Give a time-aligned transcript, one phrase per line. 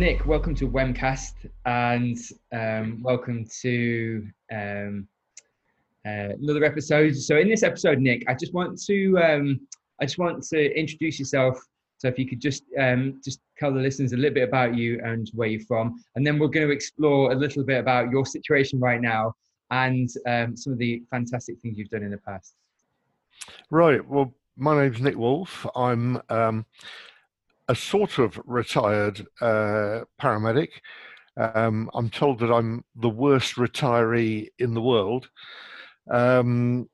[0.00, 1.34] Nick, welcome to Wemcast
[1.66, 2.16] and
[2.54, 5.06] um, welcome to um,
[6.06, 7.14] uh, another episode.
[7.14, 9.60] So, in this episode, Nick, I just want to um,
[10.00, 11.60] I just want to introduce yourself.
[11.98, 14.98] So, if you could just um, just tell the listeners a little bit about you
[15.04, 18.24] and where you're from, and then we're going to explore a little bit about your
[18.24, 19.34] situation right now
[19.70, 22.54] and um, some of the fantastic things you've done in the past.
[23.70, 24.02] Right.
[24.08, 25.66] Well, my name's Nick Wolf.
[25.76, 26.64] I'm um,
[27.70, 30.70] a sort of retired uh, paramedic.
[31.36, 35.30] Um, I'm told that I'm the worst retiree in the world.
[36.10, 36.90] Um,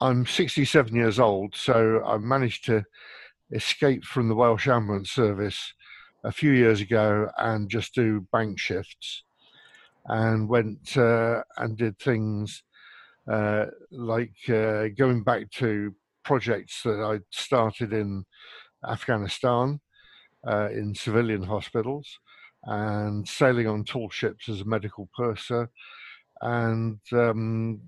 [0.00, 2.84] I'm 67 years old, so I managed to
[3.52, 5.72] escape from the Welsh Ambulance Service
[6.24, 9.22] a few years ago and just do bank shifts
[10.06, 12.64] and went uh, and did things
[13.30, 18.24] uh, like uh, going back to projects that I'd started in
[18.84, 19.78] Afghanistan
[20.46, 22.18] uh, in civilian hospitals
[22.64, 25.70] and sailing on tall ships as a medical purser
[26.40, 27.80] and um,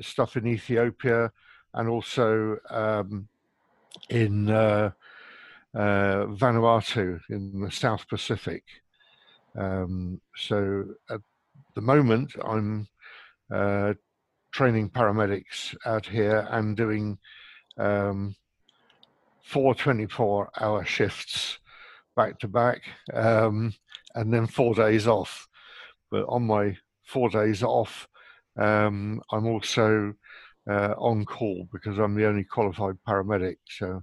[0.00, 1.30] stuff in Ethiopia
[1.74, 3.28] and also um,
[4.10, 4.90] in uh,
[5.74, 8.62] uh, Vanuatu in the South Pacific.
[9.56, 11.20] Um, so at
[11.74, 12.88] the moment, I'm
[13.52, 13.94] uh,
[14.52, 17.18] training paramedics out here and doing
[17.76, 18.36] um,
[19.44, 21.58] four 24 hour shifts
[22.16, 23.72] back to back um,
[24.14, 25.46] and then four days off.
[26.10, 28.08] But on my four days off,
[28.58, 30.14] um, I'm also
[30.68, 33.56] uh, on call because I'm the only qualified paramedic.
[33.68, 34.02] So,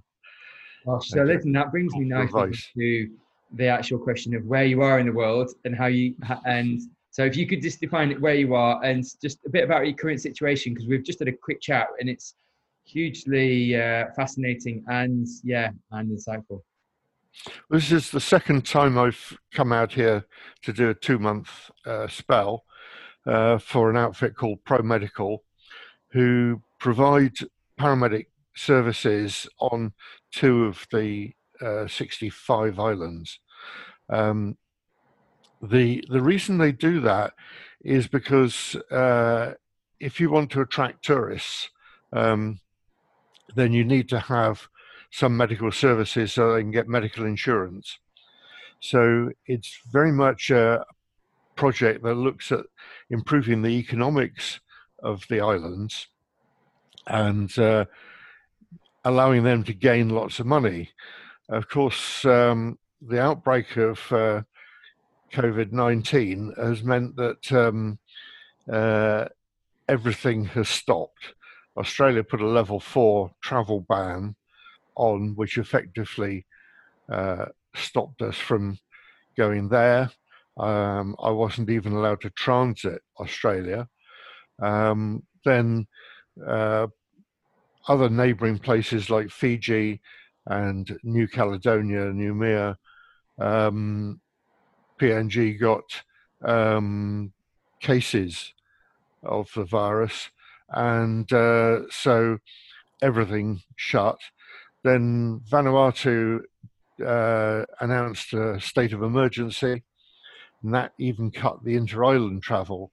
[1.00, 3.08] so listen, that brings me nicely to
[3.54, 6.14] the actual question of where you are in the world and how you
[6.46, 9.86] and so if you could just define where you are and just a bit about
[9.86, 12.34] your current situation because we've just had a quick chat and it's
[12.84, 16.62] hugely uh, fascinating and yeah, and insightful.
[17.70, 20.26] This is the second time I've come out here
[20.62, 22.64] to do a two month uh, spell
[23.26, 25.44] uh, for an outfit called Pro Medical,
[26.10, 27.34] who provide
[27.80, 29.92] paramedic services on
[30.30, 33.38] two of the uh, 65 islands.
[34.10, 34.56] Um,
[35.62, 37.34] the the reason they do that
[37.84, 39.52] is because uh,
[40.00, 41.70] if you want to attract tourists,
[42.12, 42.58] um,
[43.54, 44.68] then you need to have
[45.10, 47.98] some medical services so they can get medical insurance.
[48.80, 50.84] So it's very much a
[51.54, 52.64] project that looks at
[53.10, 54.60] improving the economics
[55.02, 56.08] of the islands
[57.06, 57.84] and uh,
[59.04, 60.90] allowing them to gain lots of money.
[61.48, 64.42] Of course, um, the outbreak of uh,
[65.32, 67.98] COVID 19 has meant that um,
[68.70, 69.26] uh,
[69.88, 71.34] everything has stopped.
[71.76, 74.34] Australia put a level four travel ban
[74.96, 76.46] on, which effectively
[77.10, 78.78] uh, stopped us from
[79.36, 80.10] going there.
[80.58, 83.88] Um, I wasn't even allowed to transit Australia.
[84.60, 85.86] Um, then
[86.46, 86.88] uh,
[87.88, 90.00] other neighbouring places like Fiji
[90.46, 92.76] and New Caledonia, Noumea,
[93.38, 94.20] um,
[95.00, 96.02] PNG got
[96.44, 97.32] um,
[97.80, 98.52] cases
[99.22, 100.30] of the virus
[100.72, 102.38] and uh, so
[103.00, 104.18] everything shut.
[104.84, 106.40] Then Vanuatu
[107.04, 109.82] uh, announced a state of emergency,
[110.62, 112.92] and that even cut the inter-island travel.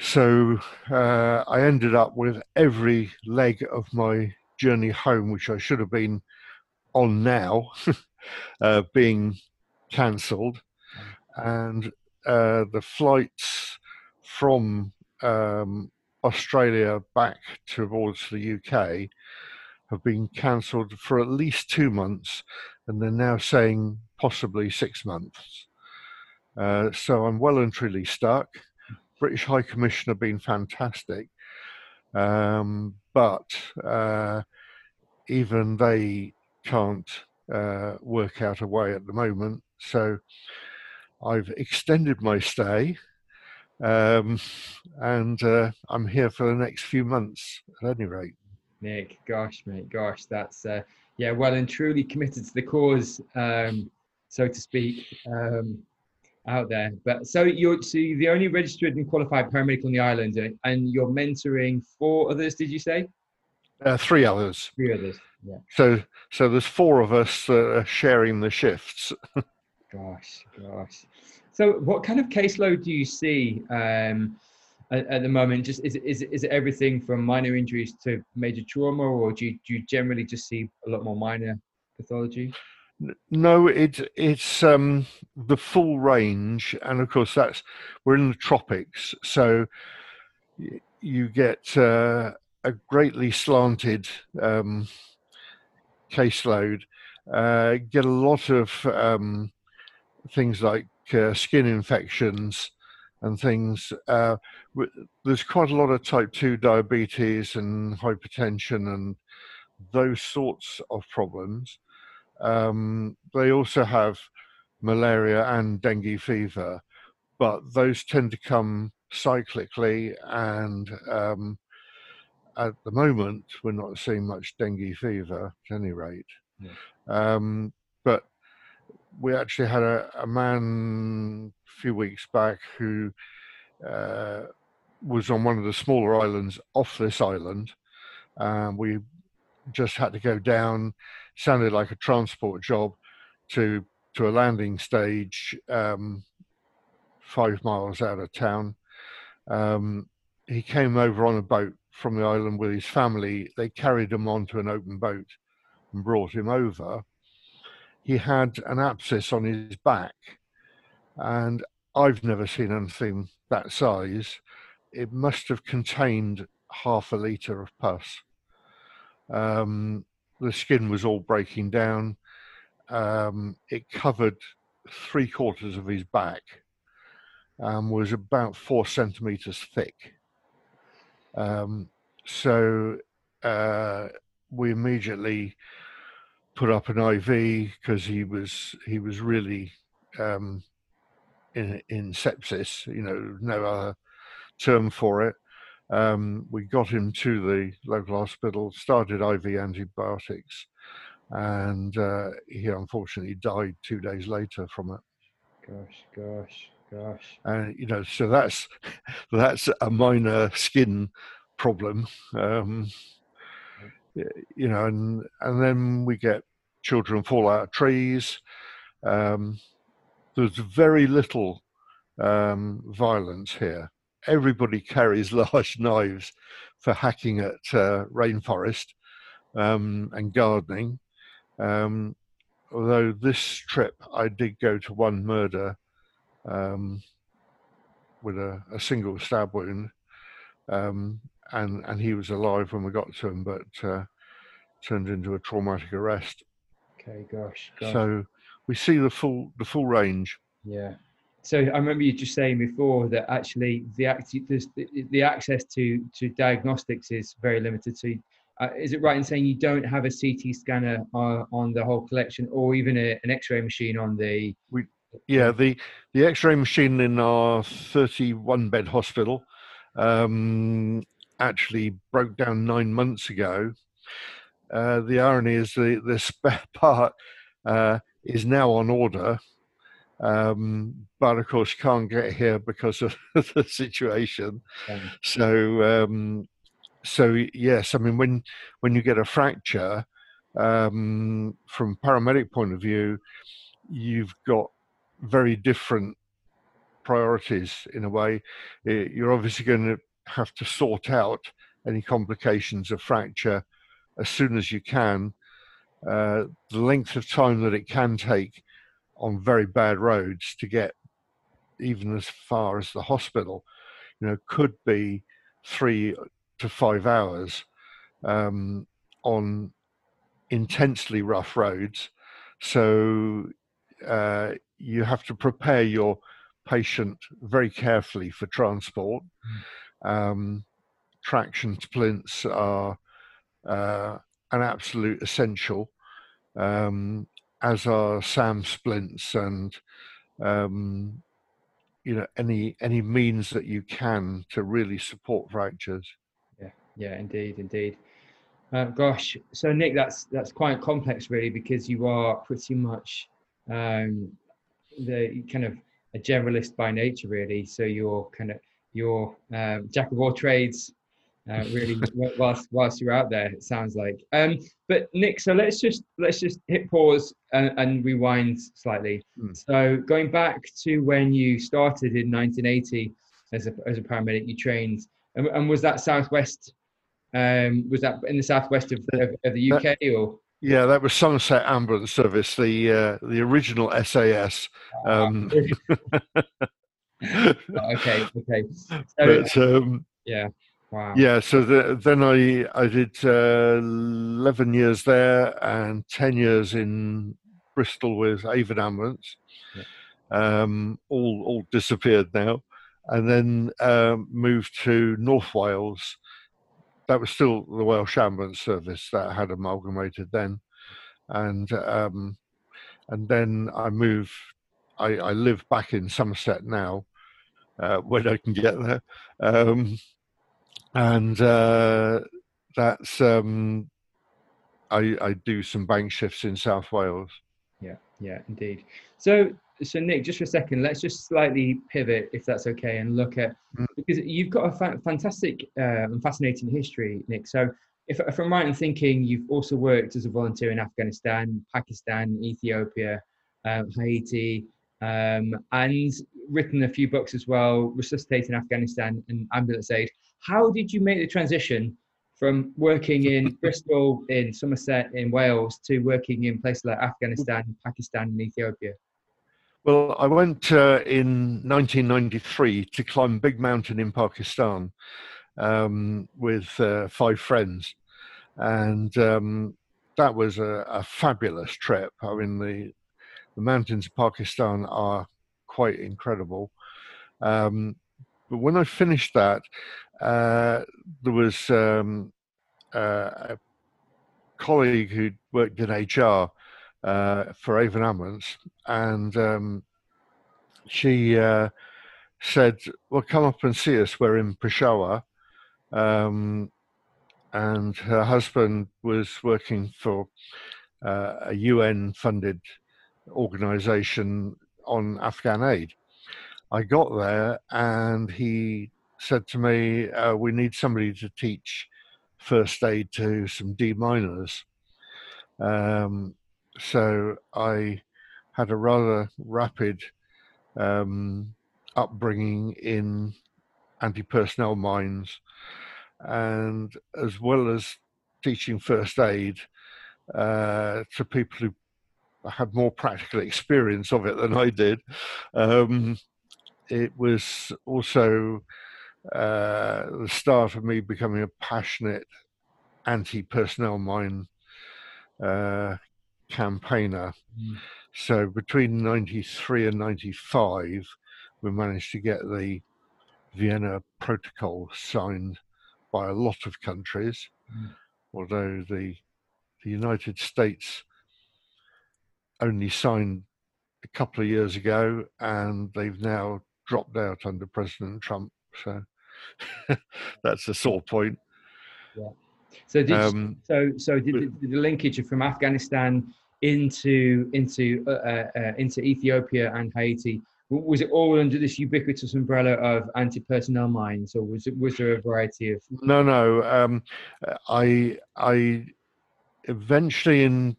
[0.00, 0.58] So
[0.90, 5.90] uh, I ended up with every leg of my journey home, which I should have
[5.90, 6.22] been
[6.94, 7.70] on now,
[8.60, 9.36] uh, being
[9.90, 10.62] cancelled,
[11.36, 11.86] and
[12.26, 13.78] uh, the flights
[14.22, 15.90] from um,
[16.24, 19.10] Australia back towards the UK
[19.90, 22.42] have been cancelled for at least two months,
[22.88, 25.66] and they're now saying possibly six months.
[26.56, 28.48] Uh, so I'm well and truly stuck.
[29.20, 31.28] British High Commission have been fantastic,
[32.14, 33.44] um, but
[33.82, 34.42] uh,
[35.28, 36.32] even they
[36.64, 37.08] can't
[37.52, 39.62] uh, work out a way at the moment.
[39.78, 40.18] So
[41.24, 42.96] I've extended my stay
[43.82, 44.38] um,
[45.00, 48.34] and uh, I'm here for the next few months at any rate.
[48.80, 50.82] Nick, gosh, mate, gosh, that's uh,
[51.18, 53.90] yeah, well and truly committed to the cause, um,
[54.28, 55.78] so to speak, um,
[56.46, 56.92] out there.
[57.04, 60.48] But so you're so you're the only registered and qualified paramedic on the island, uh,
[60.68, 62.56] and you're mentoring four others.
[62.56, 63.08] Did you say?
[63.84, 64.70] Uh, three others.
[64.76, 65.18] Three others.
[65.44, 65.58] Yeah.
[65.70, 69.12] So so there's four of us uh, sharing the shifts.
[69.92, 71.06] gosh, gosh.
[71.54, 74.36] So, what kind of caseload do you see um,
[74.90, 75.64] at, at, the moment?
[75.64, 79.58] Just is, is, is it everything from minor injuries to major trauma, or do you,
[79.64, 81.56] do you generally just see a lot more minor
[81.96, 82.52] pathology?
[83.30, 85.06] No, it's it's um,
[85.36, 87.62] the full range, and of course that's
[88.04, 89.66] we're in the tropics, so
[91.00, 92.32] you get uh,
[92.64, 94.08] a greatly slanted
[94.42, 94.88] um,
[96.12, 96.80] caseload.
[97.32, 99.52] Uh, get a lot of um,
[100.30, 102.70] things like uh, skin infections
[103.22, 103.92] and things.
[104.06, 104.36] Uh,
[105.24, 109.16] there's quite a lot of type 2 diabetes and hypertension and
[109.92, 111.78] those sorts of problems.
[112.40, 114.18] Um, they also have
[114.82, 116.82] malaria and dengue fever,
[117.38, 120.14] but those tend to come cyclically.
[120.24, 121.58] And um,
[122.56, 126.26] at the moment, we're not seeing much dengue fever at any rate.
[126.60, 126.70] Yeah.
[127.08, 127.72] Um,
[128.04, 128.24] but
[129.20, 133.12] we actually had a, a, man a few weeks back who
[133.86, 134.42] uh,
[135.02, 137.70] was on one of the smaller islands off this island.
[138.38, 138.98] Um, we
[139.72, 140.94] just had to go down,
[141.36, 142.92] sounded like a transport job,
[143.50, 143.84] to
[144.14, 146.24] to a landing stage um,
[147.20, 148.76] five miles out of town.
[149.48, 150.08] Um,
[150.46, 153.50] he came over on a boat from the island with his family.
[153.56, 155.26] They carried him onto an open boat
[155.92, 157.02] and brought him over.
[158.04, 160.14] He had an abscess on his back,
[161.16, 161.64] and
[161.96, 164.40] I've never seen anything that size.
[164.92, 168.20] It must have contained half a litre of pus.
[169.32, 170.04] Um,
[170.38, 172.16] the skin was all breaking down.
[172.90, 174.36] Um, it covered
[174.90, 176.42] three quarters of his back
[177.58, 180.14] and was about four centimeters thick.
[181.34, 181.88] Um,
[182.26, 182.98] so
[183.42, 184.08] uh,
[184.50, 185.56] we immediately
[186.54, 189.72] put up an IV because he was he was really
[190.18, 190.62] um,
[191.54, 192.86] in in sepsis.
[192.86, 193.96] You know, no other
[194.60, 195.34] term for it.
[195.90, 200.66] Um, we got him to the local hospital, started IV antibiotics,
[201.30, 205.00] and uh, he unfortunately died two days later from it.
[205.68, 207.38] Gosh, gosh, gosh.
[207.44, 208.68] And you know, so that's
[209.32, 211.10] that's a minor skin
[211.58, 212.06] problem.
[212.34, 212.90] Um,
[214.14, 216.42] you know, and and then we get
[216.82, 218.40] children fall out of trees.
[219.04, 219.58] Um,
[220.36, 221.62] there's very little
[222.18, 223.90] um, violence here
[224.26, 226.32] everybody carries large knives
[226.78, 228.86] for hacking at uh, rainforest
[229.54, 230.98] um, and gardening.
[231.58, 232.16] Um,
[232.72, 235.76] although this trip I did go to one murder
[236.46, 237.02] um,
[238.22, 239.90] with a, a, single stab wound,
[240.68, 241.20] um,
[241.54, 244.04] and and he was alive when we got to him, but uh,
[244.86, 246.42] turned into a traumatic arrest.
[247.00, 247.92] Okay, gosh, gosh.
[247.92, 248.24] So
[248.66, 250.38] we see the full the full range.
[250.64, 250.94] Yeah,
[251.44, 254.16] so I remember you just saying before that actually the,
[254.48, 257.98] the, the access to, to diagnostics is very limited.
[257.98, 258.08] So
[258.62, 261.84] uh, is it right in saying you don't have a CT scanner on, on the
[261.84, 264.54] whole collection or even a, an X-ray machine on the?
[264.70, 264.84] We,
[265.28, 265.76] yeah, the
[266.14, 269.44] the X-ray machine in our 31 bed hospital
[269.96, 271.02] um,
[271.48, 273.74] actually broke down nine months ago.
[274.72, 277.12] Uh, the irony is the the spare part
[277.64, 279.38] uh, is now on order
[280.20, 284.62] um, but of course can't get here because of the situation.
[285.22, 286.48] So, um,
[287.04, 288.42] so yes, I mean when
[288.80, 290.06] when you get a fracture,
[290.58, 293.18] um, from paramedic point of view,
[293.88, 294.70] you've got
[295.20, 296.16] very different
[297.04, 298.42] priorities in a way.
[298.84, 301.52] You're obviously going to have to sort out
[301.86, 303.64] any complications of fracture
[304.18, 305.34] as soon as you can.
[306.06, 308.62] Uh, the length of time that it can take
[309.16, 310.94] on very bad roads to get
[311.80, 313.64] even as far as the hospital,
[314.20, 315.22] you know, could be
[315.64, 316.14] three
[316.58, 317.64] to five hours
[318.22, 318.86] um,
[319.22, 319.72] on
[320.50, 322.10] intensely rough roads.
[322.60, 323.48] So
[324.06, 326.18] uh, you have to prepare your
[326.66, 329.22] patient very carefully for transport.
[329.22, 329.62] Mm.
[330.04, 330.64] Um,
[331.22, 332.98] traction splints are
[333.66, 334.18] uh,
[334.52, 335.90] an absolute essential.
[336.56, 337.26] Um,
[337.62, 339.74] as are SAM splints and
[340.40, 341.22] um,
[342.04, 346.06] you know any any means that you can to really support fractures.
[346.60, 347.96] Yeah, yeah, indeed, indeed.
[348.72, 353.28] Uh, gosh, so Nick, that's that's quite complex, really, because you are pretty much
[353.70, 354.30] um,
[354.98, 355.76] the kind of
[356.14, 357.64] a generalist by nature, really.
[357.64, 358.58] So you're kind of
[358.94, 360.92] you're um, jack of all trades,
[361.50, 362.00] uh, really
[362.38, 364.58] whilst whilst you're out there it sounds like um
[364.88, 369.54] but nick so let's just let's just hit pause and, and rewind slightly mm.
[369.54, 373.12] so going back to when you started in 1980
[373.52, 375.00] as a, as a paramedic you trained
[375.36, 376.72] and, and was that southwest
[377.34, 381.12] um was that in the southwest of, of, of the uk or Yeah, that was
[381.12, 384.70] Somerset Ambulance Service, the uh, the original SAS.
[385.04, 385.50] Um,
[387.24, 388.64] okay, okay.
[388.72, 390.48] So, but um, yeah,
[390.90, 391.14] wow.
[391.16, 397.36] yeah, so the, then I I did uh, eleven years there and ten years in
[397.74, 399.36] Bristol with Avon Ambulance.
[399.76, 399.82] Yeah.
[400.30, 402.62] Um, all all disappeared now,
[403.08, 406.16] and then um, moved to North Wales.
[407.06, 410.60] That was still the Welsh Ambulance Service that had amalgamated then,
[411.28, 412.36] and um,
[413.08, 414.32] and then I moved.
[414.96, 417.04] I, I live back in Somerset now,
[417.80, 419.02] uh, when I can get there,
[419.40, 419.98] um,
[420.94, 422.20] and uh,
[422.76, 423.90] that's um,
[424.90, 427.30] I, I do some bank shifts in South Wales.
[427.80, 428.84] Yeah, yeah, indeed.
[429.18, 429.52] So,
[429.82, 433.38] so Nick, just for a second, let's just slightly pivot, if that's okay, and look
[433.38, 433.86] at Mm.
[433.96, 437.48] because you've got a fa- fantastic uh, and fascinating history, Nick.
[437.48, 437.68] So,
[438.06, 442.38] if, if I'm right in thinking, you've also worked as a volunteer in Afghanistan, Pakistan,
[442.40, 443.20] Ethiopia,
[443.64, 444.66] um, Haiti,
[445.00, 446.12] um, and
[446.50, 450.10] written a few books as well, Resuscitating Afghanistan and Ambulance Aid.
[450.40, 451.96] How did you make the transition
[452.36, 458.28] from working in Bristol, in Somerset, in Wales, to working in places like Afghanistan, Pakistan,
[458.28, 458.92] and Ethiopia?
[459.84, 464.92] Well, I went uh, in 1993 to climb Big Mountain in Pakistan
[465.58, 467.94] um, with uh, five friends,
[468.56, 469.76] and um,
[470.16, 472.12] that was a, a fabulous trip.
[472.22, 472.92] I mean, the
[473.54, 475.26] the mountains of Pakistan are
[475.74, 476.70] quite incredible.
[477.40, 477.96] Um,
[478.48, 479.62] but when I finished that,
[480.20, 480.82] uh,
[481.22, 482.32] there was um,
[482.94, 483.58] uh, a
[484.56, 486.50] colleague who worked in HR
[487.02, 489.82] uh, for Avon Ambulance, and um,
[490.86, 491.68] she uh,
[492.40, 492.78] said,
[493.10, 494.20] "Well, come up and see us.
[494.20, 495.24] We're in Peshawar."
[495.92, 496.70] Um,
[497.52, 500.28] and her husband was working for
[501.04, 502.60] uh, a UN-funded
[503.28, 505.94] organization on Afghan aid.
[506.70, 511.88] I got there, and he said to me, uh, "We need somebody to teach
[512.38, 514.64] first aid to some deminers."
[515.58, 516.34] Um,
[516.78, 518.02] so I
[518.52, 520.02] had a rather rapid
[520.76, 521.54] um,
[521.96, 523.34] upbringing in
[524.00, 525.40] anti-personnel mines,
[526.20, 527.98] and as well as
[528.42, 529.58] teaching first aid
[530.34, 531.74] uh, to people who
[532.50, 535.00] had more practical experience of it than I did.
[535.54, 536.18] Um,
[536.88, 538.62] it was also
[539.32, 542.26] uh, the start of me becoming a passionate
[543.06, 544.46] anti-personnel mine
[545.42, 545.96] uh,
[546.50, 547.32] campaigner.
[547.58, 547.76] Mm.
[548.14, 551.06] So between 93 and 95,
[551.62, 552.80] we managed to get the
[553.56, 555.58] Vienna Protocol signed
[556.12, 557.94] by a lot of countries, Mm.
[558.34, 559.16] although the,
[559.82, 561.02] the United States
[562.60, 563.42] only signed
[564.04, 568.52] a couple of years ago and they've now dropped out under President Trump.
[568.82, 569.02] So
[570.42, 571.38] that's a sore point.
[572.16, 572.28] Yeah.
[572.86, 578.10] So did Um, so so did, the- did the linkage from Afghanistan into into uh,
[578.10, 583.88] uh, uh, into Ethiopia and Haiti was it all under this ubiquitous umbrella of anti-personnel
[583.88, 585.82] mines, or was it was there a variety of?
[585.90, 586.62] No, no.
[586.62, 587.02] Um,
[587.68, 588.86] I I
[589.64, 590.76] eventually in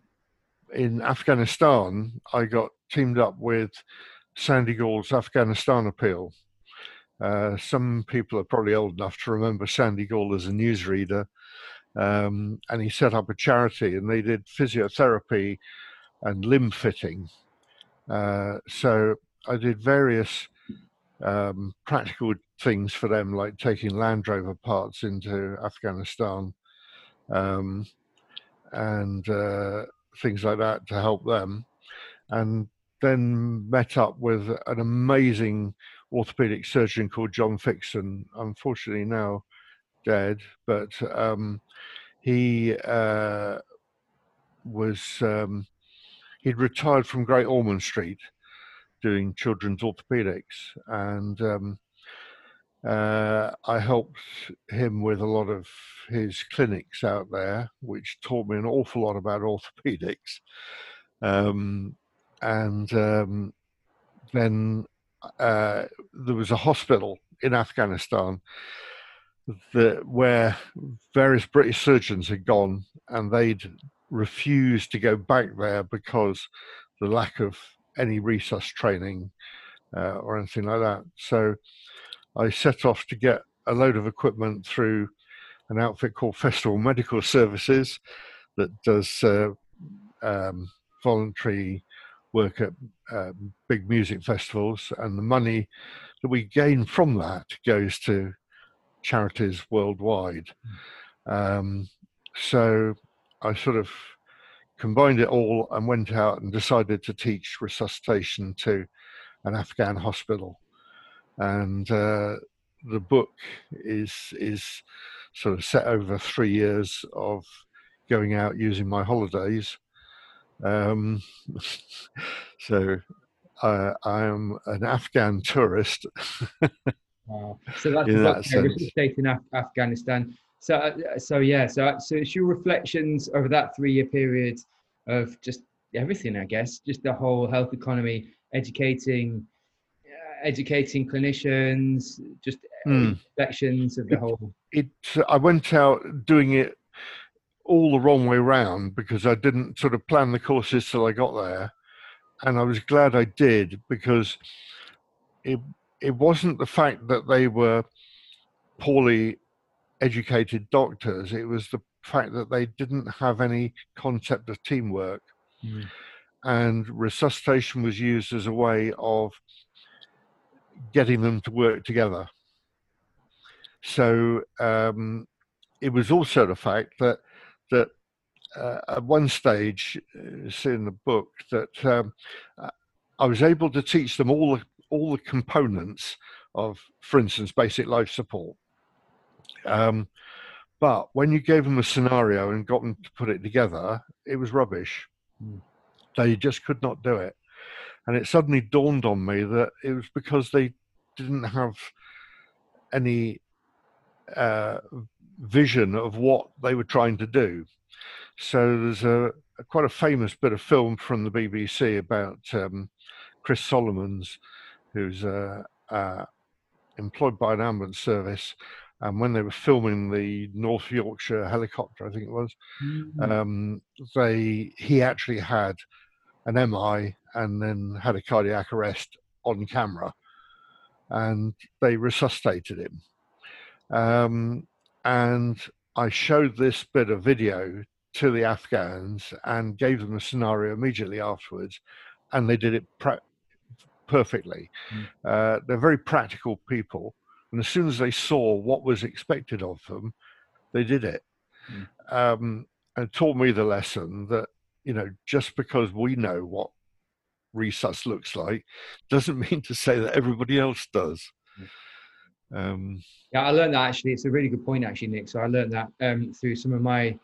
[0.74, 3.72] in Afghanistan I got teamed up with
[4.36, 6.34] Sandy Gall's Afghanistan appeal.
[7.22, 11.26] Uh, some people are probably old enough to remember Sandy Gall as a newsreader,
[11.96, 15.58] um, and he set up a charity, and they did physiotherapy
[16.24, 17.30] and limb fitting.
[18.10, 19.16] Uh, so
[19.48, 20.48] I did various
[21.24, 26.54] um, practical things for them, like taking Land Rover parts into Afghanistan
[27.32, 27.86] um,
[28.72, 29.86] and uh,
[30.22, 31.66] things like that to help them.
[32.30, 32.68] And
[33.02, 35.74] then met up with an amazing
[36.12, 39.44] orthopedic surgeon called John Fixsen, unfortunately now
[40.06, 41.60] dead, but um,
[42.22, 43.60] he uh,
[44.64, 45.68] was um,
[46.42, 48.20] he'd retired from Great Ormond Street
[49.02, 51.80] doing children's orthopedics, and um,
[52.86, 54.20] uh, I helped
[54.70, 55.68] him with a lot of
[56.10, 60.40] his clinics out there, which taught me an awful lot about orthopedics.
[61.22, 61.96] Um,
[62.42, 63.54] and um,
[64.34, 64.86] then
[65.40, 68.42] uh, there was a hospital in Afghanistan
[69.74, 70.58] that where
[71.14, 73.72] various British surgeons had gone, and they'd
[74.12, 76.48] refused to go back there because
[77.02, 77.58] the lack of
[77.98, 79.32] any resus training
[79.96, 81.04] uh, or anything like that.
[81.16, 81.56] So
[82.38, 85.10] I set off to get a load of equipment through
[85.70, 88.00] an outfit called Festival Medical Services
[88.58, 89.50] that does uh,
[90.22, 90.70] um,
[91.04, 91.84] voluntary
[92.34, 92.72] work at
[93.12, 93.32] uh,
[93.70, 95.68] big music festivals, and the money
[96.22, 98.34] that we gain from that goes to
[99.02, 100.50] charities worldwide.
[101.26, 101.88] Um,
[102.36, 102.96] so
[103.42, 103.90] I sort of
[104.78, 108.86] combined it all and went out and decided to teach resuscitation to
[109.46, 110.60] an Afghan hospital.
[111.38, 112.36] And uh,
[112.92, 113.30] the book
[113.72, 114.64] is is
[115.34, 117.46] sort of set over three years of
[118.10, 119.78] going out using my holidays.
[120.64, 121.22] Um,
[122.60, 122.98] so
[123.62, 126.06] I, I am an Afghan tourist.
[127.28, 127.60] wow.
[127.78, 130.36] So that's in that state in Af- Afghanistan.
[130.60, 134.60] So, uh, so yeah, so so it's your reflections over that three-year period
[135.08, 135.62] of just
[135.94, 139.55] everything, I guess, just the whole health economy, educating, uh,
[140.46, 143.18] educating clinicians, just mm.
[143.38, 144.54] reflections of the it, whole.
[144.72, 144.88] It.
[145.28, 146.78] I went out doing it
[147.66, 151.12] all the wrong way round because I didn't sort of plan the courses till I
[151.12, 151.74] got there,
[152.44, 154.38] and I was glad I did because
[155.44, 155.60] it
[156.00, 157.84] it wasn't the fact that they were
[158.78, 159.40] poorly
[160.00, 165.24] educated doctors; it was the fact that they didn't have any concept of teamwork,
[165.64, 165.86] mm.
[166.44, 169.34] and resuscitation was used as a way of
[170.94, 172.28] getting them to work together.
[173.84, 175.28] So um,
[175.82, 177.20] it was also the fact that
[177.72, 177.90] that
[178.56, 182.14] uh, at one stage, it's in the book that um,
[183.20, 186.18] I was able to teach them all the, all the components
[186.54, 188.56] of, for instance, basic life support.
[189.66, 190.08] Um,
[190.80, 194.36] but when you gave them a scenario and got them to put it together, it
[194.36, 195.08] was rubbish.
[195.44, 195.62] Mm.
[196.18, 197.36] They just could not do it.
[198.08, 200.74] And it suddenly dawned on me that it was because they
[201.16, 201.76] didn't have
[202.94, 203.42] any
[204.36, 204.78] uh,
[205.40, 207.66] vision of what they were trying to do.
[208.38, 212.90] So there's a, a quite a famous bit of film from the BBC about um,
[213.44, 214.40] Chris Solomons,
[214.94, 216.26] who's uh, uh,
[216.98, 218.56] employed by an ambulance service.
[219.02, 223.32] And when they were filming the North Yorkshire helicopter, I think it was, mm-hmm.
[223.32, 223.82] um,
[224.16, 225.76] they he actually had
[226.46, 230.14] an MI and then had a cardiac arrest on camera,
[231.10, 233.02] and they resuscitated him.
[233.92, 234.68] Um,
[235.04, 235.62] and
[235.96, 241.20] I showed this bit of video to the Afghans and gave them a scenario immediately
[241.20, 241.80] afterwards,
[242.32, 243.22] and they did it pra-
[244.08, 244.70] perfectly.
[244.90, 245.08] Mm.
[245.24, 247.14] Uh, they're very practical people,
[247.52, 250.14] and as soon as they saw what was expected of them,
[250.72, 251.24] they did it.
[251.72, 251.88] Mm.
[252.12, 254.48] Um, and taught me the lesson that
[254.84, 256.70] you know just because we know what
[257.56, 258.64] resus looks like
[259.10, 261.32] doesn't mean to say that everybody else does.
[262.54, 264.14] Um, yeah, I learned that actually.
[264.14, 265.30] It's a really good point, actually, Nick.
[265.30, 267.18] So I learned that um, through some of my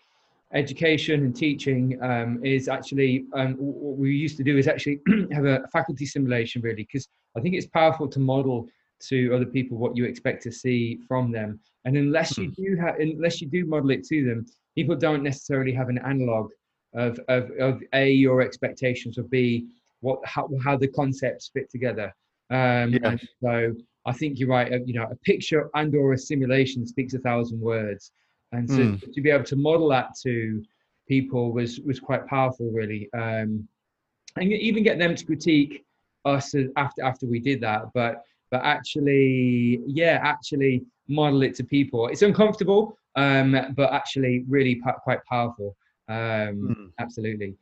[0.53, 2.01] education and teaching.
[2.01, 4.99] Um, is actually um, what we used to do is actually
[5.31, 8.67] have a faculty simulation, really, because I think it's powerful to model
[9.07, 11.59] to other people what you expect to see from them.
[11.85, 12.63] And unless you hmm.
[12.63, 16.51] do have, unless you do model it to them, people don't necessarily have an analog
[16.93, 19.67] of of, of a your expectations or b
[20.01, 22.13] what how, how the concepts fit together.
[22.49, 23.01] Um, yes.
[23.03, 23.73] And so
[24.05, 24.71] I think you're right.
[24.71, 28.11] Uh, you know, a picture and or a simulation speaks a thousand words,
[28.51, 29.13] and so mm.
[29.13, 30.63] to be able to model that to
[31.07, 33.09] people was was quite powerful, really.
[33.13, 33.67] Um,
[34.37, 35.85] and even get them to critique
[36.25, 42.07] us after after we did that, but but actually, yeah, actually model it to people.
[42.07, 45.75] It's uncomfortable, um, but actually really quite powerful.
[46.09, 46.91] Um, mm.
[46.99, 47.55] Absolutely.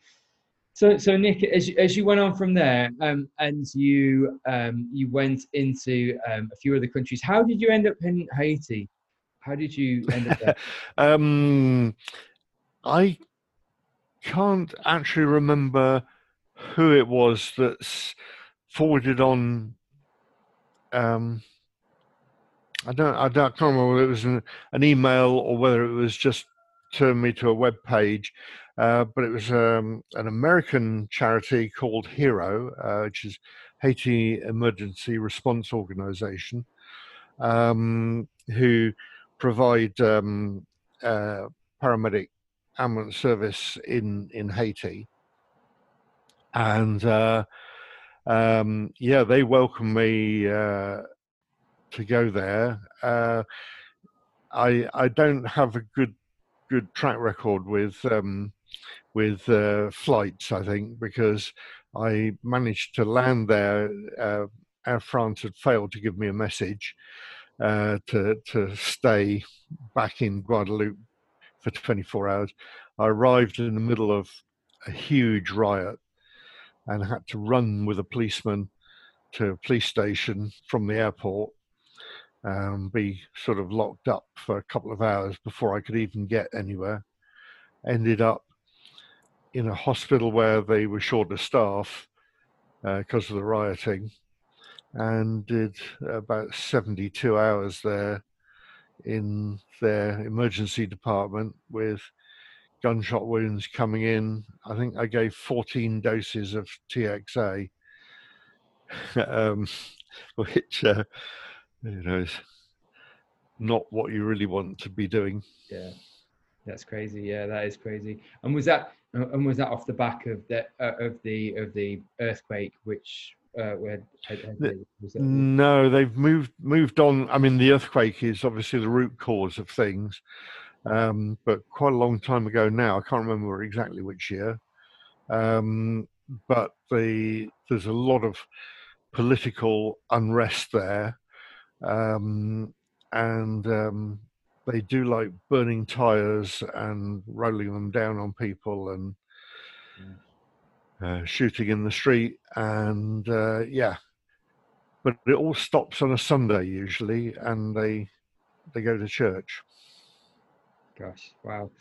[0.79, 4.87] So, so Nick, as you, as you went on from there, um, and you um,
[4.93, 8.87] you went into um, a few other countries, how did you end up in Haiti?
[9.41, 10.55] How did you end up there?
[10.97, 11.93] um,
[12.85, 13.17] I
[14.23, 16.01] can't actually remember
[16.53, 18.15] who it was that's
[18.69, 19.75] forwarded on.
[20.93, 21.43] Um,
[22.87, 23.15] I don't.
[23.15, 23.47] I don't.
[23.47, 26.45] I can't remember whether it was an, an email or whether it was just
[26.91, 28.33] turned me to a web page
[28.79, 33.37] uh, but it was um, an American charity called HERO, uh, which is
[33.81, 36.65] Haiti Emergency Response Organization,
[37.41, 38.93] um, who
[39.37, 40.65] provide um,
[41.03, 41.47] uh,
[41.83, 42.29] paramedic
[42.77, 45.09] ambulance service in in Haiti.
[46.53, 47.43] And uh,
[48.25, 51.01] um, yeah, they welcomed me uh,
[51.91, 52.79] to go there.
[53.03, 56.15] I I don't have a good
[56.69, 58.53] good track record with um,
[59.13, 61.51] with uh, flights, I think, because
[61.95, 63.89] I managed to land there.
[64.19, 64.45] Uh,
[64.85, 66.95] Air France had failed to give me a message
[67.61, 69.43] uh, to to stay
[69.95, 70.97] back in Guadeloupe
[71.61, 72.53] for 24 hours.
[72.97, 74.29] I arrived in the middle of
[74.87, 75.99] a huge riot
[76.87, 78.69] and had to run with a policeman
[79.33, 81.51] to a police station from the airport
[82.43, 86.25] um, be sort of locked up for a couple of hours before I could even
[86.25, 87.03] get anywhere.
[87.87, 88.43] Ended up
[89.53, 92.07] in a hospital where they were short of staff
[92.81, 94.11] because uh, of the rioting,
[94.93, 98.23] and did about 72 hours there
[99.05, 102.01] in their emergency department with
[102.81, 104.43] gunshot wounds coming in.
[104.65, 107.69] I think I gave 14 doses of TXA,
[109.27, 109.67] um,
[110.35, 111.03] which uh,
[111.83, 112.31] you know is
[113.59, 115.43] not what you really want to be doing.
[115.69, 115.91] Yeah,
[116.65, 117.21] that's crazy.
[117.21, 118.21] Yeah, that is crazy.
[118.43, 121.73] And was that and was that off the back of the uh, of the of
[121.73, 124.57] the earthquake, which uh, had, had,
[125.15, 127.29] no, they've moved moved on.
[127.29, 130.21] I mean, the earthquake is obviously the root cause of things,
[130.85, 132.97] um, but quite a long time ago now.
[132.97, 134.59] I can't remember exactly which year,
[135.29, 136.07] um,
[136.47, 138.37] but the there's a lot of
[139.11, 141.17] political unrest there,
[141.83, 142.73] um,
[143.11, 144.19] and um,
[144.67, 149.15] they do like burning tires and rolling them down on people and
[151.01, 153.95] uh, shooting in the street and uh, yeah.
[155.03, 158.09] But it all stops on a sunday usually and they
[158.73, 159.61] they go to church.
[160.97, 161.71] Gosh wow.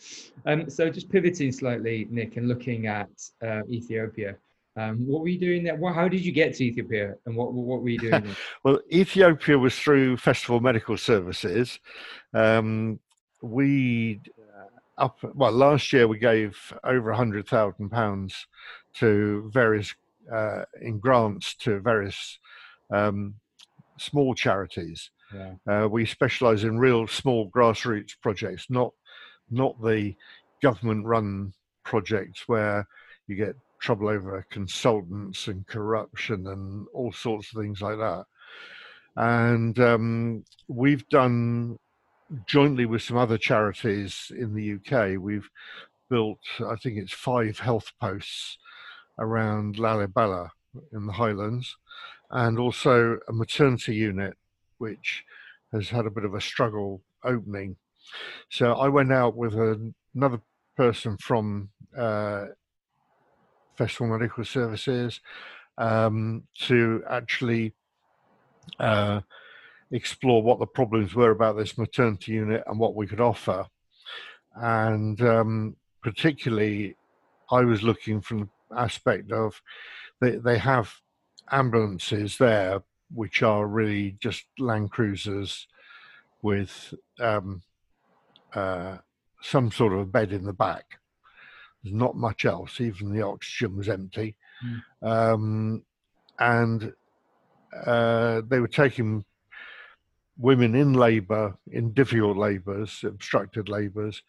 [0.46, 3.10] Um, so just pivoting slightly nick and looking at
[3.42, 4.36] uh, ethiopia
[4.76, 5.76] um, what were you doing there?
[5.76, 8.36] What, how did you get to Ethiopia, and what what were you doing?
[8.64, 11.80] well, Ethiopia was through Festival Medical Services.
[12.32, 13.00] Um,
[13.42, 18.46] we uh, up well last year we gave over a hundred thousand pounds
[18.94, 19.94] to various
[20.32, 22.38] uh, in grants to various
[22.90, 23.34] um,
[23.98, 25.10] small charities.
[25.34, 25.54] Yeah.
[25.66, 28.92] Uh, we specialise in real small grassroots projects, not
[29.50, 30.14] not the
[30.62, 31.52] government-run
[31.84, 32.86] projects where
[33.26, 38.24] you get trouble over consultants and corruption and all sorts of things like that.
[39.16, 41.78] And um, we've done
[42.46, 45.48] jointly with some other charities in the UK, we've
[46.10, 48.58] built, I think it's five health posts
[49.18, 50.50] around Lalibela
[50.92, 51.76] in the Highlands,
[52.30, 54.36] and also a maternity unit,
[54.78, 55.24] which
[55.72, 57.76] has had a bit of a struggle opening.
[58.50, 60.40] So I went out with a, another
[60.76, 62.46] person from uh,
[63.78, 65.20] Festival Medical Services
[65.78, 67.72] um, to actually
[68.80, 69.20] uh,
[69.92, 73.66] explore what the problems were about this maternity unit and what we could offer.
[74.54, 76.96] And um, particularly,
[77.50, 79.62] I was looking from the aspect of
[80.20, 80.92] they, they have
[81.50, 82.82] ambulances there,
[83.14, 85.68] which are really just Land Cruisers
[86.42, 87.62] with um,
[88.54, 88.98] uh,
[89.40, 90.98] some sort of a bed in the back.
[91.88, 92.82] There's not much else.
[92.82, 95.08] Even the oxygen was empty, mm.
[95.08, 95.82] um,
[96.38, 96.92] and
[97.86, 99.24] uh, they were taking
[100.36, 104.22] women in labour, in difficult labours, obstructed labours,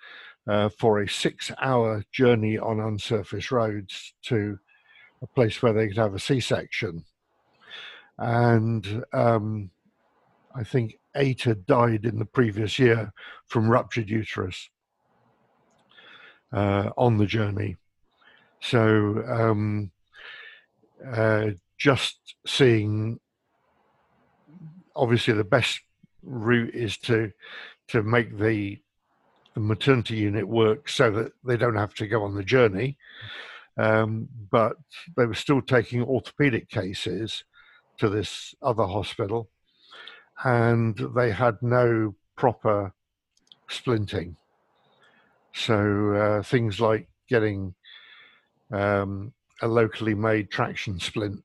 [0.48, 4.58] uh, for a six-hour journey on unsurfaced roads to
[5.22, 7.04] a place where they could have a C-section,
[8.20, 9.70] and um,
[10.56, 13.12] I think eight had died in the previous year
[13.48, 14.70] from ruptured uterus
[16.52, 17.78] uh, on the journey.
[18.62, 19.92] So um,
[21.06, 23.20] uh, just seeing,
[24.96, 25.82] obviously, the best
[26.24, 27.32] route is to
[27.88, 28.80] to make the
[29.54, 32.98] the maternity unit work so that they don't have to go on the journey.
[33.78, 34.74] Um, but
[35.16, 37.46] they were still taking orthopedic cases
[37.98, 39.50] to this other hospital,
[40.44, 42.94] and they had no proper
[43.70, 44.36] splinting.
[45.54, 47.74] So uh, things like getting
[48.72, 51.44] um, a locally made traction splint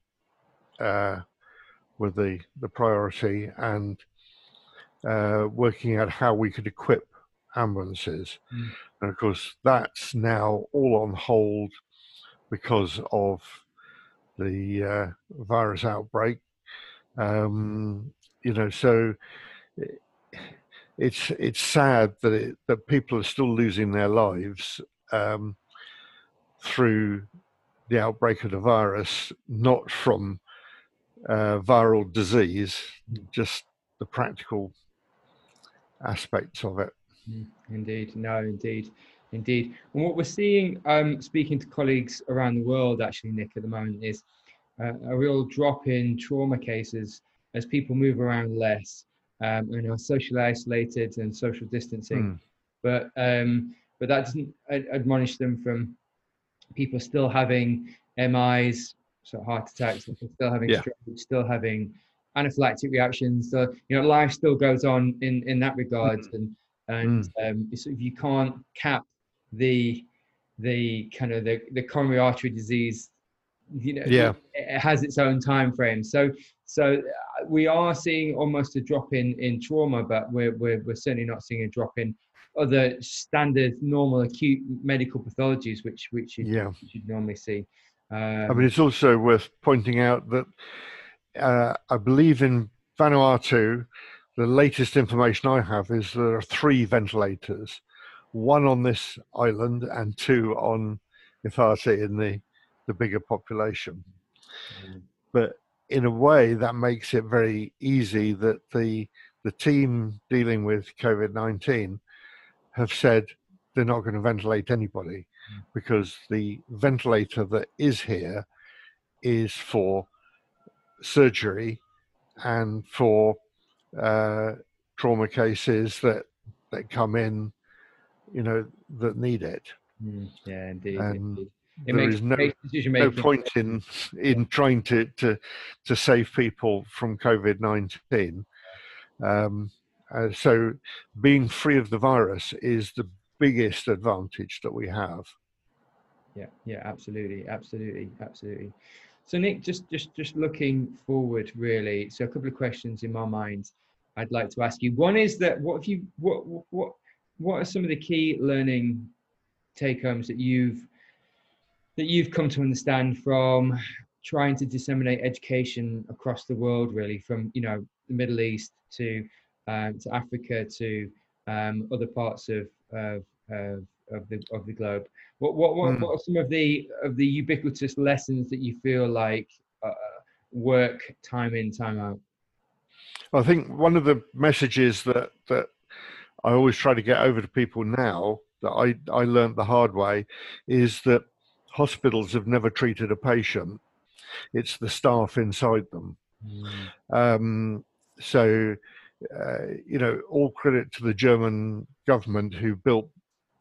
[0.79, 1.21] uh,
[1.99, 3.99] were the, the priority and
[5.07, 7.07] uh, working out how we could equip
[7.57, 8.39] ambulances.
[8.55, 8.71] Mm.
[9.01, 11.73] And of course, that's now all on hold
[12.51, 13.43] because of
[14.39, 15.07] the uh,
[15.45, 16.39] virus outbreak.
[17.17, 18.13] Um,
[18.43, 19.15] you know, so
[20.99, 24.81] it's it's sad that it, that people are still losing their lives
[25.13, 25.57] um,
[26.63, 27.23] through
[27.89, 30.41] the outbreak of the virus, not from
[31.29, 32.81] uh, viral disease,
[33.31, 33.65] just
[33.99, 34.73] the practical
[36.07, 36.91] aspects of it.
[37.31, 38.91] Mm, indeed, no, indeed,
[39.33, 39.75] indeed.
[39.93, 43.69] And what we're seeing, um, speaking to colleagues around the world, actually, Nick, at the
[43.69, 44.23] moment, is
[44.83, 47.21] uh, a real drop in trauma cases
[47.55, 49.05] as people move around less
[49.41, 52.23] um, and are socially isolated and social distancing.
[52.23, 52.39] Mm.
[52.83, 55.97] But um, but that doesn't admonish them from
[56.75, 60.81] people still having MIs, so heart attacks, still having Yeah.
[60.81, 61.95] stroke, still having
[62.37, 63.51] anaphylactic reactions.
[63.51, 66.33] So you know, life still goes on in in that regard, Mm.
[66.35, 66.57] and
[66.89, 69.05] and um, sort of you can't cap
[69.53, 70.05] the
[70.59, 73.11] the kind of the, the coronary artery disease.
[73.75, 74.35] You know, Yeah.
[74.53, 76.05] it has its own time frame.
[76.05, 76.31] So
[76.67, 77.03] so
[77.49, 81.43] we are seeing almost a drop in in trauma, but we're we're, we're certainly not
[81.43, 82.15] seeing a drop in
[82.59, 86.71] other standard normal acute medical pathologies, which which you, Yeah.
[87.07, 87.67] normally see.
[88.11, 90.47] Um, I mean, it's also worth pointing out that
[91.41, 93.87] uh, I believe in Vanuatu,
[94.37, 97.81] the latest information I have is there are three ventilators,
[98.33, 101.01] one on this island and two on
[101.47, 102.41] Efate in the,
[102.87, 104.05] the bigger population.
[104.85, 105.03] um,
[105.33, 105.55] But
[105.89, 109.09] in a way, that makes it very easy that the
[109.43, 112.01] the team dealing with COVID nineteen
[112.73, 113.27] have said
[113.75, 115.63] they're not going to ventilate anybody Mm.
[115.75, 118.47] because the ventilator that is here
[119.23, 120.07] is for
[121.03, 121.79] surgery
[122.45, 123.37] and for
[124.01, 124.53] uh,
[124.97, 126.25] trauma cases that
[126.71, 127.53] that come in,
[128.33, 128.65] you know,
[128.99, 129.65] that need it.
[130.03, 130.99] mm, yeah, indeed.
[130.99, 131.51] And indeed.
[131.87, 133.83] It there makes, is no no point in
[134.21, 135.37] in trying to to
[135.87, 138.47] to save people from COVID nineteen.
[139.23, 139.71] Um,
[140.15, 140.75] uh, so,
[141.21, 143.09] being free of the virus is the
[143.41, 145.25] biggest advantage that we have.
[146.37, 148.73] Yeah, yeah, absolutely, absolutely, absolutely.
[149.27, 152.11] So Nick, just just just looking forward, really.
[152.11, 153.71] So a couple of questions in my mind,
[154.17, 154.93] I'd like to ask you.
[154.93, 156.93] One is that what have you what what
[157.39, 159.09] what are some of the key learning
[159.75, 160.87] take homes that you've
[161.97, 163.79] that you've come to understand from
[164.25, 169.25] trying to disseminate education across the world, really, from you know the Middle East to
[169.69, 171.11] um, to Africa to
[171.47, 175.05] um, other parts of of, of of the of the globe.
[175.39, 176.03] What what what, Hmm.
[176.03, 179.49] what are some of the of the ubiquitous lessons that you feel like
[179.83, 179.93] uh,
[180.53, 182.21] work time in time out?
[183.33, 185.67] I think one of the messages that that
[186.45, 189.95] I always try to get over to people now that I I learned the hard
[189.95, 190.27] way
[190.67, 191.25] is that
[191.75, 193.81] hospitals have never treated a patient;
[194.53, 196.17] it's the staff inside them.
[197.13, 197.85] Um,
[198.21, 198.77] so,
[199.35, 203.09] uh, you know, all credit to the German government who built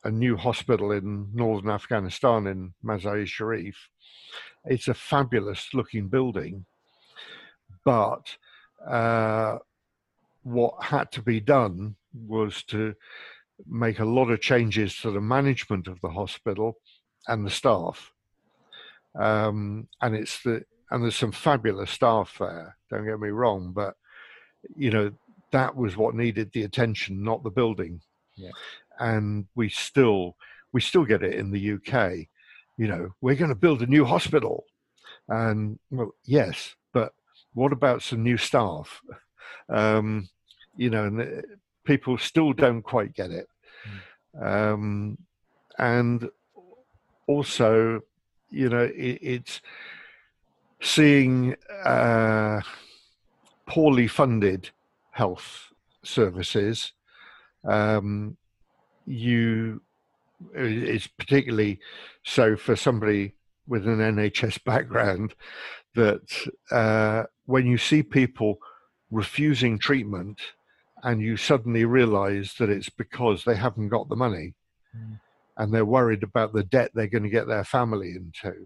[0.03, 3.89] a new hospital in northern Afghanistan in Mazar-e Sharif.
[4.65, 6.65] It's a fabulous looking building,
[7.83, 8.37] but
[8.85, 9.57] uh,
[10.43, 12.93] what had to be done was to
[13.65, 16.77] make a lot of changes to the management of the hospital
[17.27, 18.11] and the staff.
[19.19, 22.77] Um, and it's the and there's some fabulous staff there.
[22.89, 23.95] Don't get me wrong, but
[24.75, 25.11] you know
[25.51, 28.01] that was what needed the attention, not the building.
[28.35, 28.51] Yeah.
[28.99, 30.35] And we still
[30.71, 32.27] we still get it in the UK.
[32.77, 34.65] You know, we're going to build a new hospital,
[35.27, 37.13] and well, yes, but
[37.53, 39.01] what about some new staff?
[39.69, 40.27] Um,
[40.75, 41.41] you know, and uh,
[41.85, 43.47] people still don't quite get it.
[44.39, 45.17] Um,
[45.77, 46.29] and
[47.27, 48.01] also,
[48.49, 49.61] you know, it, it's
[50.81, 51.55] seeing
[51.85, 52.61] uh,
[53.67, 54.69] poorly funded
[55.11, 55.71] health
[56.03, 56.93] services.
[57.63, 58.37] Um,
[59.05, 59.81] you
[60.53, 61.79] it's particularly
[62.23, 63.33] so for somebody
[63.65, 65.35] with an NHS background
[65.95, 68.57] that uh, when you see people
[69.09, 70.41] refusing treatment
[71.03, 74.53] and you suddenly realize that it's because they haven't got the money
[74.95, 75.19] Mm.
[75.57, 78.65] And they're worried about the debt they're going to get their family into.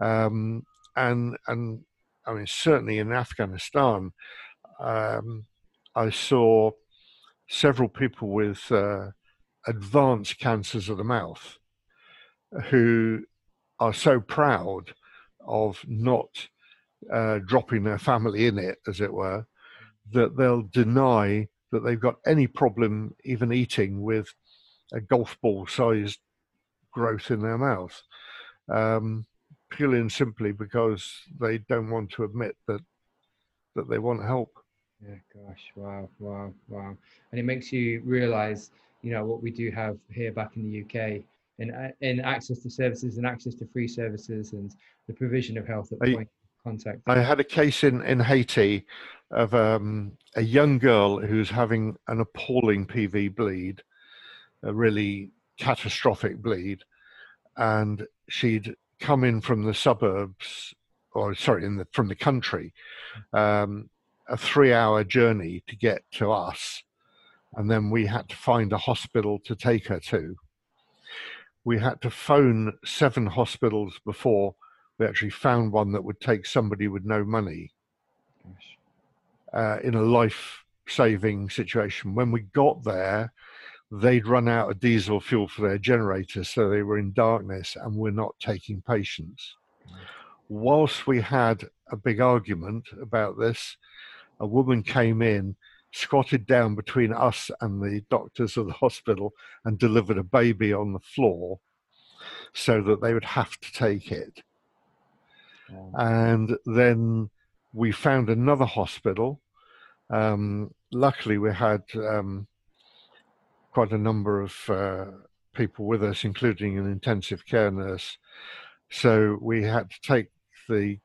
[0.00, 0.64] Um,
[0.96, 1.80] and and
[2.26, 4.12] I mean certainly in Afghanistan
[4.80, 5.46] um,
[5.94, 6.72] I saw
[7.48, 9.08] several people with uh,
[9.66, 11.58] advanced cancers of the mouth
[12.66, 13.24] who
[13.78, 14.92] are so proud
[15.46, 16.48] of not
[17.12, 19.46] uh, dropping their family in it, as it were,
[20.12, 24.34] that they'll deny that they've got any problem even eating with
[24.92, 26.18] a golf ball sized
[26.92, 28.00] growth in their mouth.
[28.68, 29.26] Um,
[29.70, 32.80] purely and simply because they don't want to admit that
[33.76, 34.50] that they want help.
[35.02, 36.96] Yeah, gosh, wow, wow, wow.
[37.30, 38.70] And it makes you realize,
[39.02, 41.22] you know, what we do have here back in the UK
[41.60, 44.74] in, in access to services and access to free services and
[45.06, 47.00] the provision of health at I- point of contact.
[47.06, 48.86] I had a case in, in Haiti
[49.30, 53.82] of um, a young girl who's having an appalling PV bleed,
[54.62, 56.82] a really catastrophic bleed,
[57.56, 60.74] and she'd come in from the suburbs,
[61.12, 62.72] or sorry, in the, from the country,
[63.32, 63.88] um,
[64.28, 66.82] a three-hour journey to get to us,
[67.56, 70.36] and then we had to find a hospital to take her to.
[71.64, 74.54] we had to phone seven hospitals before
[74.98, 77.70] we actually found one that would take somebody with no money
[79.52, 82.14] uh, in a life saving situation.
[82.14, 83.32] When we got there,
[83.90, 87.94] they'd run out of diesel fuel for their generator, so they were in darkness and
[87.94, 89.56] we're not taking patients.
[90.48, 93.76] Whilst we had a big argument about this,
[94.38, 95.56] a woman came in,
[95.92, 99.32] squatted down between us and the doctors of the hospital,
[99.64, 101.58] and delivered a baby on the floor
[102.52, 104.42] so that they would have to take it.
[105.94, 107.30] And then
[107.72, 109.40] we found another hospital.
[110.10, 112.48] Um, luckily, we had um,
[113.70, 115.06] quite a number of uh,
[115.54, 118.18] people with us, including an intensive care nurse.
[118.90, 120.28] So we had to take
[120.68, 120.98] the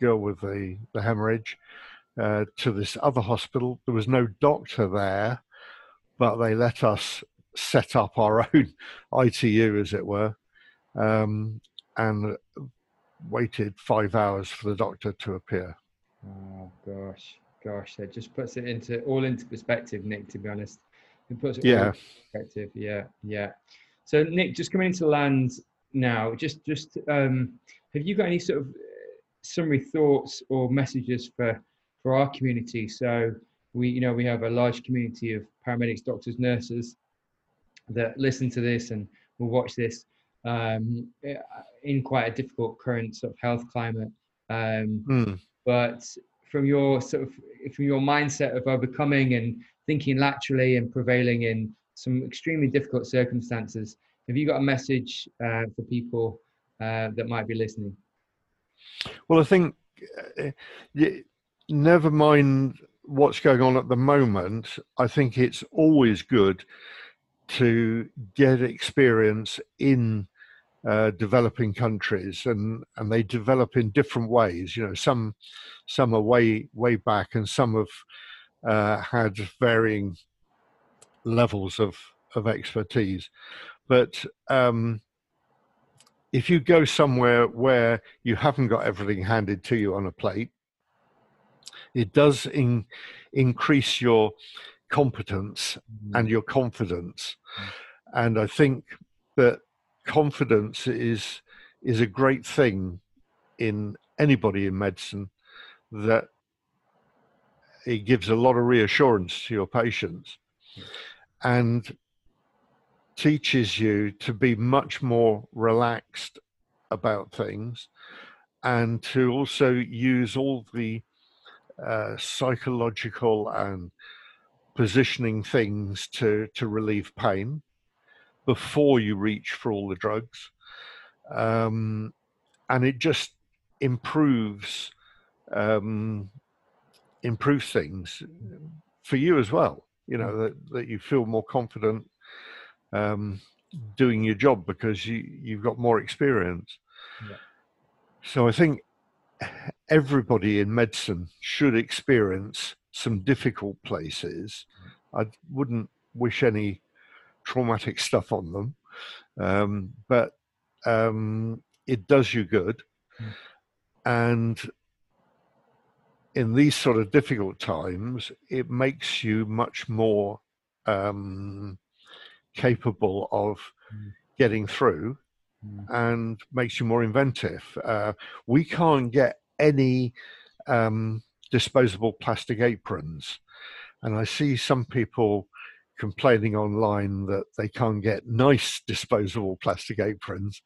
[0.00, 1.56] girl with the, the hemorrhage
[2.20, 3.80] uh, to this other hospital.
[3.86, 5.42] There was no doctor there,
[6.18, 7.22] but they let us
[7.56, 8.74] set up our own
[9.16, 10.36] ITU, as it were,
[10.96, 11.60] um,
[11.96, 12.36] and
[13.28, 15.76] waited five hours for the doctor to appear.
[16.26, 20.28] Oh gosh, gosh, that just puts it into all into perspective, Nick.
[20.28, 20.80] To be honest,
[21.30, 21.92] it puts it yeah.
[22.32, 22.70] perspective.
[22.74, 23.52] Yeah, yeah.
[24.04, 25.52] So Nick, just coming into land
[25.92, 27.54] now, just just um,
[27.94, 28.70] have you got any sort of uh,
[29.42, 31.60] summary thoughts or messages for
[32.02, 32.88] for our community?
[32.88, 33.34] So
[33.72, 36.96] we, you know, we have a large community of paramedics, doctors, nurses
[37.88, 39.06] that listen to this and
[39.38, 40.04] will watch this
[40.44, 41.08] um,
[41.82, 44.10] in quite a difficult current sort of health climate.
[44.50, 45.40] Um, mm.
[45.64, 46.04] But
[46.50, 47.32] from your sort of
[47.74, 53.96] from your mindset of overcoming and thinking laterally and prevailing in some extremely difficult circumstances,
[54.28, 56.40] have you got a message uh, for people
[56.80, 57.96] uh, that might be listening?
[59.28, 59.74] Well, I think
[60.38, 60.50] uh,
[61.68, 64.78] never mind what's going on at the moment.
[64.98, 66.64] I think it's always good
[67.46, 70.26] to get experience in
[70.88, 74.76] uh, developing countries, and and they develop in different ways.
[74.76, 75.34] You know, some
[75.86, 77.88] some are way way back, and some have
[78.66, 80.16] uh, had varying
[81.24, 81.96] levels of
[82.34, 83.30] of expertise.
[83.88, 85.00] But um,
[86.32, 90.50] if you go somewhere where you haven't got everything handed to you on a plate,
[91.94, 92.86] it does in,
[93.32, 94.32] increase your
[94.88, 96.18] competence mm.
[96.18, 97.36] and your confidence.
[97.60, 97.72] Mm.
[98.14, 98.84] And I think
[99.36, 99.60] that
[100.04, 101.40] confidence is
[101.82, 103.00] is a great thing
[103.58, 105.30] in anybody in medicine
[105.92, 106.28] that
[107.86, 110.38] it gives a lot of reassurance to your patients
[111.42, 111.96] and
[113.16, 116.38] teaches you to be much more relaxed
[116.90, 117.88] about things
[118.62, 121.02] and to also use all the
[121.84, 123.90] uh, psychological and
[124.74, 127.62] positioning things to to relieve pain
[128.46, 130.50] before you reach for all the drugs.
[131.30, 132.12] Um,
[132.68, 133.32] and it just
[133.80, 134.90] improves
[135.52, 136.30] um,
[137.24, 138.22] improves things
[139.02, 139.86] for you as well.
[140.06, 142.08] You know that, that you feel more confident
[142.92, 143.40] um,
[143.96, 146.78] doing your job because you you've got more experience.
[147.28, 147.36] Yeah.
[148.22, 148.80] So I think
[149.88, 154.66] everybody in medicine should experience some difficult places.
[155.14, 156.80] I wouldn't wish any
[157.44, 158.74] traumatic stuff on them,
[159.40, 160.32] um, but
[160.86, 162.82] um, it does you good.
[163.20, 163.32] Mm.
[164.06, 164.70] And
[166.34, 170.40] in these sort of difficult times, it makes you much more
[170.86, 171.78] um,
[172.54, 173.58] capable of
[173.94, 174.12] mm.
[174.38, 175.16] getting through
[175.64, 175.84] mm.
[175.88, 177.62] and makes you more inventive.
[177.84, 178.12] Uh,
[178.46, 180.12] we can't get any
[180.66, 183.38] um, disposable plastic aprons.
[184.02, 185.46] And I see some people
[185.98, 190.60] complaining online that they can't get nice disposable plastic aprons.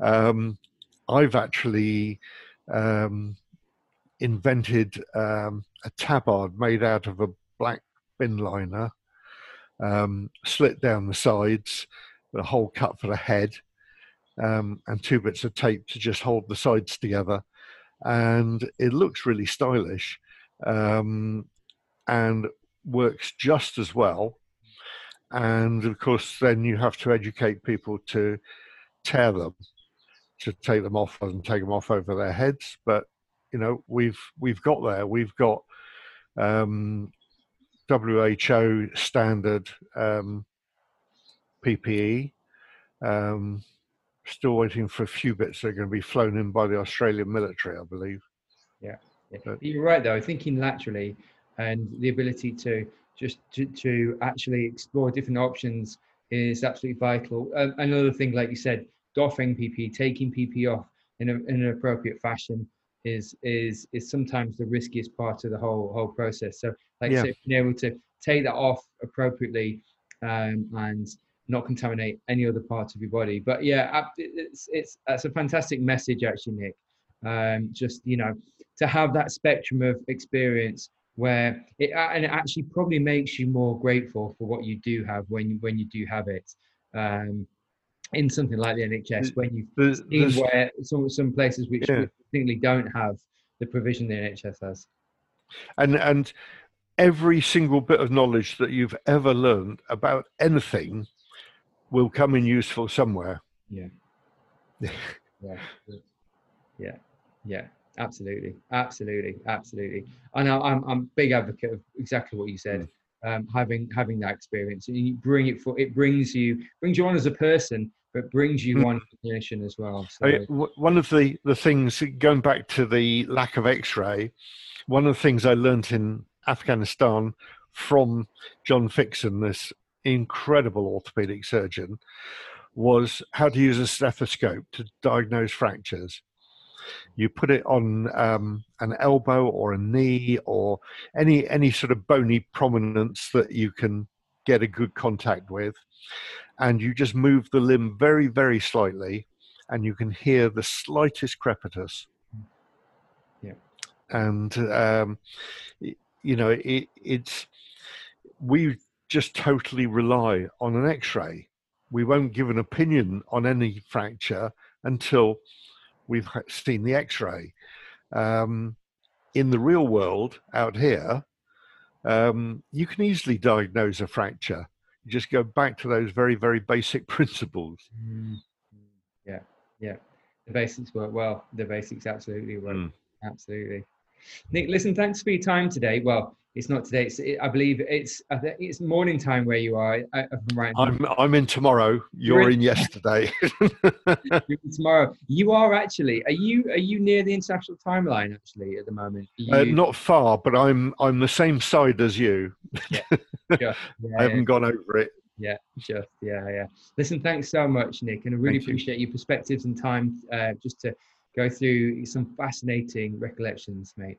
[0.00, 0.58] Um,
[1.08, 2.20] I've actually
[2.70, 3.36] um,
[4.20, 7.82] invented um, a tabard made out of a black
[8.18, 8.90] bin liner,
[9.80, 11.86] um, slit down the sides,
[12.32, 13.54] with a hole cut for the head,
[14.42, 17.42] um, and two bits of tape to just hold the sides together.
[18.04, 20.20] And it looks really stylish
[20.66, 21.46] um,
[22.06, 22.46] and
[22.84, 24.38] works just as well
[25.30, 28.38] and of course then you have to educate people to
[29.04, 29.54] tear them
[30.40, 33.04] to take them off and take them off over their heads but
[33.52, 35.62] you know we've we've got there we've got
[36.36, 37.10] um,
[37.88, 40.44] WHO standard um,
[41.64, 42.32] PPE
[43.02, 43.62] um,
[44.26, 46.78] still waiting for a few bits that are going to be flown in by the
[46.78, 48.20] Australian military I believe
[48.80, 48.96] yeah,
[49.30, 49.38] yeah.
[49.44, 51.16] But, you're right though thinking laterally
[51.58, 52.86] and the ability to
[53.18, 55.98] just to, to actually explore different options
[56.30, 57.50] is absolutely vital.
[57.56, 60.86] Um, another thing, like you said, doffing PPE, taking PPE off
[61.20, 62.66] in, a, in an appropriate fashion
[63.04, 66.60] is is is sometimes the riskiest part of the whole whole process.
[66.60, 67.22] So, like yeah.
[67.22, 69.80] say, being able to take that off appropriately
[70.22, 71.06] um, and
[71.48, 73.40] not contaminate any other parts of your body.
[73.40, 76.74] But yeah, it's it's that's a fantastic message actually, Nick.
[77.26, 78.34] Um, just you know,
[78.78, 83.78] to have that spectrum of experience where it and it actually probably makes you more
[83.80, 86.48] grateful for what you do have when you when you do have it.
[86.94, 87.46] Um,
[88.12, 92.06] in something like the NHS, when you've seen where some some places which yeah.
[92.32, 93.16] simply don't have
[93.60, 94.86] the provision the NHS has.
[95.76, 96.32] And and
[96.96, 101.06] every single bit of knowledge that you've ever learned about anything
[101.90, 103.40] will come in useful somewhere.
[103.70, 103.88] Yeah.
[104.80, 104.90] yeah.
[106.78, 106.96] Yeah.
[107.44, 107.66] Yeah.
[107.98, 108.54] Absolutely.
[108.72, 109.36] Absolutely.
[109.46, 110.04] Absolutely.
[110.34, 112.80] And I, I'm I'm big advocate of exactly what you said.
[112.80, 112.88] Mm.
[113.24, 117.06] Um, having having that experience, and you bring it for it brings you brings you
[117.08, 118.86] on as a person, but brings you mm.
[118.86, 120.06] on clinician as well.
[120.10, 120.26] So.
[120.26, 124.32] I, one of the the things going back to the lack of X-ray,
[124.86, 127.34] one of the things I learned in Afghanistan
[127.72, 128.28] from
[128.64, 129.72] John Fixsen, this
[130.04, 131.98] incredible orthopedic surgeon,
[132.74, 136.22] was how to use a stethoscope to diagnose fractures.
[137.16, 140.78] You put it on um, an elbow or a knee or
[141.16, 144.08] any any sort of bony prominence that you can
[144.46, 145.74] get a good contact with,
[146.58, 149.26] and you just move the limb very very slightly,
[149.68, 152.06] and you can hear the slightest crepitus.
[153.42, 153.52] Yeah,
[154.10, 155.18] and um,
[155.80, 157.46] you know it, it's
[158.40, 158.76] we
[159.08, 161.48] just totally rely on an X-ray.
[161.90, 164.52] We won't give an opinion on any fracture
[164.84, 165.38] until
[166.06, 167.54] we've seen the X-ray.
[168.12, 168.76] Um,
[169.34, 171.24] in the real world out here,
[172.04, 174.68] um, you can easily diagnose a fracture.
[175.08, 177.78] You just go back to those very, very basic principles.
[178.06, 178.36] Mm.
[179.26, 179.38] Yeah,
[179.80, 179.96] yeah.
[180.46, 181.46] The basics work well.
[181.54, 182.76] The basics absolutely work.
[182.76, 182.92] Mm.
[183.24, 183.84] Absolutely.
[184.52, 186.00] Nick, listen, thanks for your time today.
[186.00, 187.06] Well, it's not today.
[187.06, 190.02] It's, it, I believe it's it's morning time where you are.
[190.12, 190.74] I, am right.
[190.76, 192.02] I'm I'm in tomorrow.
[192.16, 193.32] You're, You're in, in yesterday.
[194.74, 195.14] tomorrow.
[195.28, 196.24] You are actually.
[196.24, 199.28] Are you are you near the international timeline actually at the moment?
[199.52, 202.52] Uh, not far, but I'm I'm the same side as you.
[202.90, 203.02] Yeah.
[203.60, 203.74] yeah
[204.18, 204.42] I haven't yeah.
[204.42, 205.10] gone over it.
[205.38, 206.66] Yeah, just yeah, yeah.
[206.96, 209.06] Listen, thanks so much, Nick, and I really Thank appreciate you.
[209.06, 210.92] your perspectives and time uh, just to
[211.36, 214.18] go through some fascinating recollections, mate.